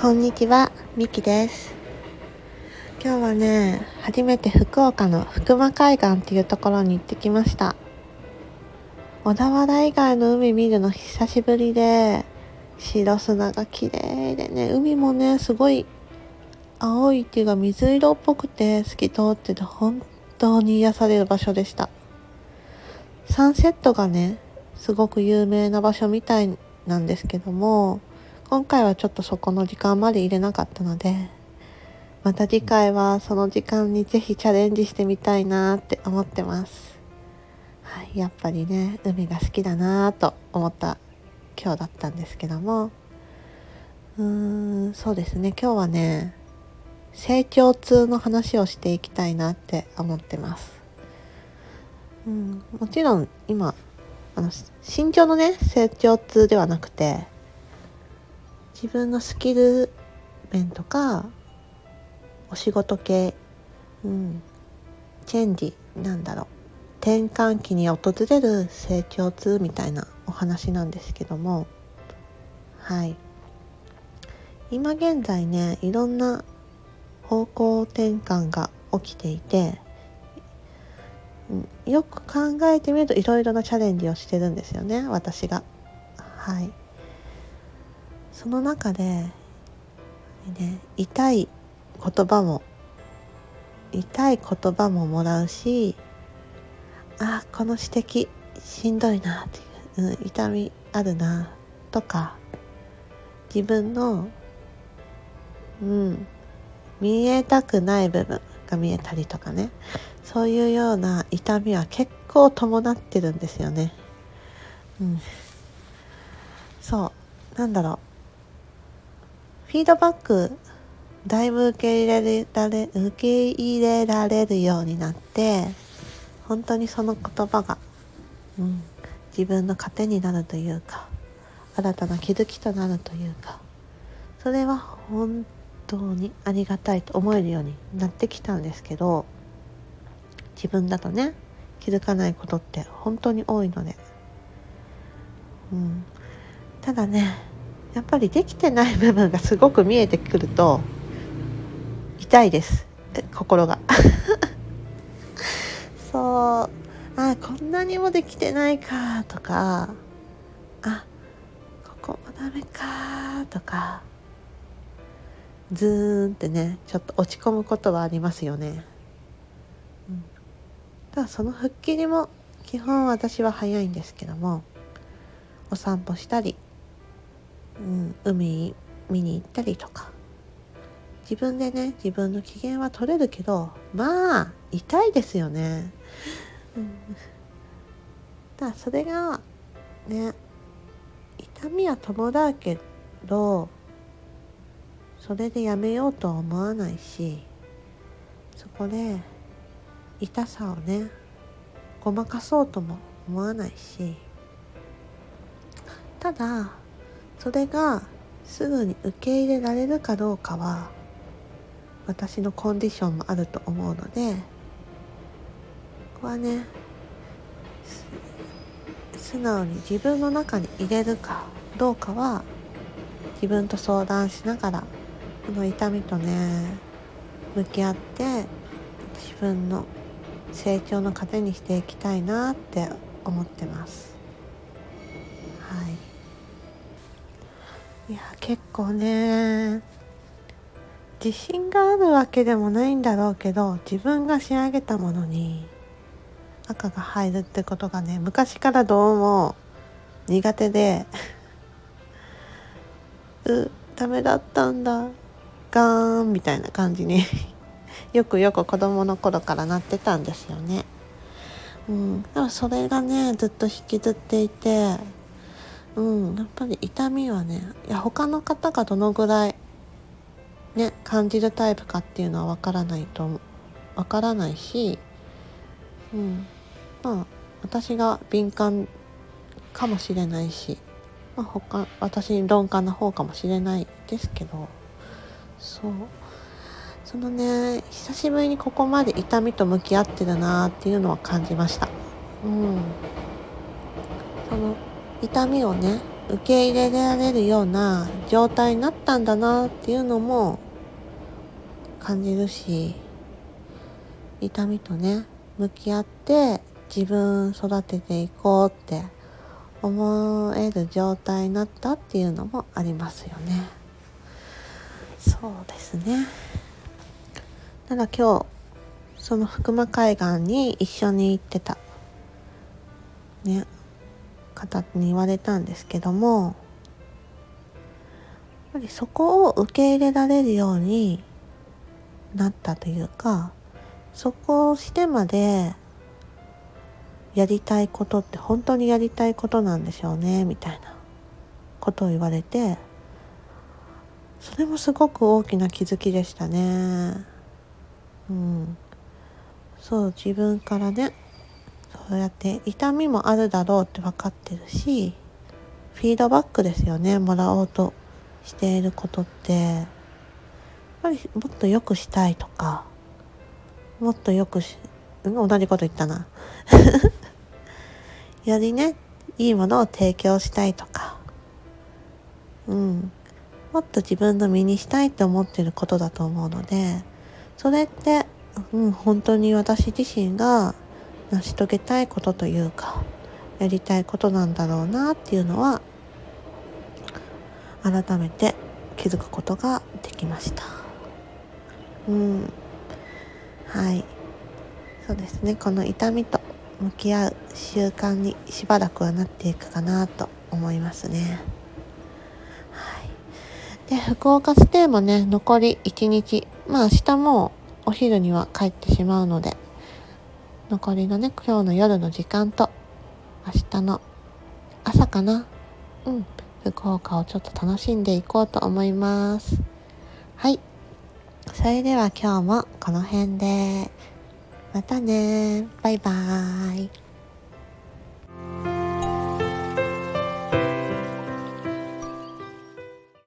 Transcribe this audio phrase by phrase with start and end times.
[0.00, 1.74] こんにちは、みきです。
[3.04, 7.76] 今日はね、初めて福岡の福間海岸っていうところに行ってきました。
[9.24, 12.24] 小田原以外の海見るの久しぶりで、
[12.78, 15.84] 白砂が綺麗でね、海もね、すごい
[16.78, 20.00] 青いっていうか水色っぽくて透き通ってて本
[20.38, 21.90] 当に癒される場所でした。
[23.26, 24.38] サンセットがね、
[24.76, 28.00] すごく有名な場所みたいなんですけども、
[28.50, 31.30] 今回はちょっとそこの時間まで入れなかったので、
[32.24, 36.98] また次回はその時間にぜひチャレンジしてみたいなって思ってます。
[37.84, 40.98] はい、やっぱりね、海が好きだなと思った
[41.56, 42.90] 今日だったんですけども、
[44.18, 44.24] うー
[44.90, 46.34] ん、そうですね、今日はね、
[47.12, 50.72] 成長痛の話をしていきたいなって思ってます。
[52.26, 53.76] うん、もちろん今、
[54.34, 54.50] あの、
[54.84, 57.29] 身長のね、成長痛ではなくて、
[58.82, 59.90] 自分のスキル
[60.50, 61.26] 面とか
[62.50, 63.34] お仕事系、
[64.02, 64.42] うん、
[65.26, 66.46] チェンジなんだろう。
[67.00, 71.66] 転換期に訪れる成長痛みたいなお話なんですけども。
[72.78, 73.16] はい。
[74.70, 76.42] 今現在ねいろんな
[77.24, 79.78] 方向転換が起きていて
[81.84, 85.64] よく考えてみるといろいろなチャレンジをしてるんですよね私が。
[86.16, 86.79] はい。
[88.40, 89.30] その中で、ね、
[90.96, 91.46] 痛い
[92.02, 92.62] 言葉も
[93.92, 95.94] 痛い言葉ももらうし
[97.18, 99.48] あこの指摘しんどいなっ
[99.94, 101.52] ていう、うん、痛みあるな
[101.90, 102.34] とか
[103.54, 104.30] 自分の
[105.82, 106.26] うん
[106.98, 109.68] 見えたくない部分が見えたりとかね
[110.24, 113.92] そういうような痛みは結構伴ってるんですよね。
[114.98, 115.20] うん、
[116.80, 117.12] そ
[117.54, 117.58] う。
[117.58, 118.09] なんだろう。
[119.70, 120.50] フィードバック
[121.28, 125.68] だいぶ受け入れられ受け入れられるようになって
[126.48, 127.78] 本当にその言葉が、
[128.58, 128.82] うん、
[129.28, 131.06] 自分の糧になるというか
[131.76, 133.60] 新たな気づきとなるというか
[134.42, 135.46] それは本
[135.86, 139.24] 当にありがたいと思えるようになってきたんですけど
[140.56, 141.32] 自分だとね
[141.78, 143.94] 気づかないことって本当に多いので、
[145.72, 146.04] うん、
[146.80, 147.49] ただね
[147.94, 150.80] やっぱりできてない部分がすごく見えてくると
[152.18, 152.86] 痛いです。
[153.34, 153.78] 心が。
[156.12, 156.68] そ
[157.16, 157.20] う。
[157.20, 159.88] あこんなにもできてないかとか。
[160.82, 161.04] あ
[162.02, 164.02] ここもダメかとか。
[165.72, 168.84] ズーンってねちょっと落ち込むことはありますよね、
[170.08, 170.24] うん、
[171.12, 172.28] ただその吹っ切りも
[172.66, 174.64] 基本私は早いんですけども
[175.70, 176.56] お散歩したり
[177.80, 178.74] うん、海
[179.10, 180.10] 見に行ったりとか。
[181.30, 185.92] 自分でね自分の機嫌は取れるけどまあ痛いですよね、
[186.76, 186.90] うん、
[188.56, 189.40] だそれが
[190.08, 190.34] ね
[191.38, 192.78] 痛みは伴うけ
[193.24, 193.68] ど
[195.20, 197.38] それでやめようとは思わないし
[198.56, 199.20] そこで
[200.18, 201.08] 痛さをね
[202.00, 202.98] ごまかそうとも
[203.28, 204.16] 思わないし。
[206.18, 206.70] ただ
[207.40, 208.02] それが
[208.44, 210.90] すぐに受け入れられるかどうかは
[212.06, 214.40] 私のコンディションもあると思うのでこ
[216.20, 216.66] こはね
[219.16, 221.44] 素直に自分の中に入れるか
[221.78, 222.42] どうかは
[223.36, 224.84] 自分と相談しながら
[225.46, 226.76] この痛みとね
[227.56, 228.44] 向き合って
[229.14, 229.86] 自分の
[230.52, 232.90] 成長の糧にしていきたいなって
[233.24, 234.09] 思ってます。
[238.10, 239.82] いや結構ね
[241.24, 245.64] 自信があるわけでもないんだろうけど自分が仕上げたものに
[246.66, 249.54] 赤が入るってことがね昔からどうも
[250.26, 251.06] 苦手で
[253.46, 255.06] うダメだったんだ
[255.70, 257.22] ガーンみたいな感じに
[258.12, 260.84] よくよく子供の頃からなってたんですよね。
[261.88, 264.96] うん、でもそれがねずっと引きずっていて
[265.96, 269.54] うん、やっぱり痛みはねいや他の方がどのぐらい
[270.76, 273.40] ね感じるタイプかっていうのはわからないと
[273.96, 274.98] わからないし、
[276.14, 276.46] うん、
[277.02, 277.26] まあ
[277.62, 278.88] 私が敏感
[279.72, 280.78] かもしれないし、
[281.36, 284.68] まあ、他私に鈍感な方かもしれないですけど
[285.58, 285.92] そう。
[287.10, 291.88] そのね久しぶりにここまで痛みと向き合ってるなっていうのは感じました。
[292.44, 292.80] うん、
[294.48, 294.76] その
[295.22, 300.58] 痛みをね受け入れられるような状態になったんだなっていうのも
[301.98, 302.94] 感じるし
[304.40, 305.26] 痛みとね
[305.58, 306.60] 向き合って
[306.94, 309.02] 自分育てていこうって
[309.82, 313.62] 思える状態になったっていうのもありますよね。
[315.18, 316.26] そうですね。
[317.88, 318.46] ただ今日
[319.18, 321.76] その福間海岸に一緒に行ってた。
[323.44, 323.66] ね。
[324.60, 326.54] 方に言われたんですけどもやっ
[328.74, 331.22] ぱりそこを受け入れられるように
[332.34, 333.52] なったというか
[334.12, 335.74] そこをしてまで
[337.34, 340.94] やりたいことって本当にやりたいことなんでしょうねみたいな
[341.80, 342.76] ことを言われて
[344.40, 347.26] それもすごく大きな気づきでしたね。
[348.30, 348.76] うん。
[349.78, 351.12] そう自分からね
[352.10, 355.14] そうやって痛みもあるだろうって分かってるし
[355.94, 357.18] フィードバックですよね。
[357.20, 357.92] もらおうと
[358.44, 359.52] していることって。
[359.52, 359.86] やっ
[361.02, 362.84] ぱりもっと良くしたいとか。
[364.00, 364.76] もっと良くし
[365.24, 366.26] 同じこと言ったな。
[368.44, 368.96] よりね。
[369.38, 371.16] いいものを提供したいとか。
[372.66, 373.12] うん。
[373.72, 377.04] もっと自分の身にしたいって思ってることだと思うので
[377.56, 378.26] それって、
[378.72, 380.74] うん、本当に私自身が
[381.30, 383.02] 成し遂げたいことというか
[383.58, 385.80] やりたいことなんだろうなっていうのは
[387.82, 388.54] 改めて
[388.96, 390.64] 気づくことができました。
[392.08, 392.52] うん。
[393.66, 394.04] はい。
[395.06, 395.54] そうですね。
[395.54, 396.40] この痛みと
[396.80, 401.40] 向き合う習慣にしばらくはなっていくかなと思いますね。
[402.72, 403.00] は
[403.86, 403.90] い。
[403.90, 406.46] で福岡ステイもね残り1日。
[406.66, 407.52] まあ明日も
[407.86, 409.56] お昼には帰ってしまうので
[410.70, 412.70] 残りのね今日の夜の時間と
[413.44, 414.00] 明日の
[414.84, 415.44] 朝かな？
[416.06, 416.26] うん。
[416.62, 419.60] 福岡をちょっと楽しんでいこうと思います。
[420.36, 420.60] はい。
[421.54, 423.90] それでは今日もこの辺で。
[424.72, 425.66] またね。
[425.82, 426.99] バイバーイ。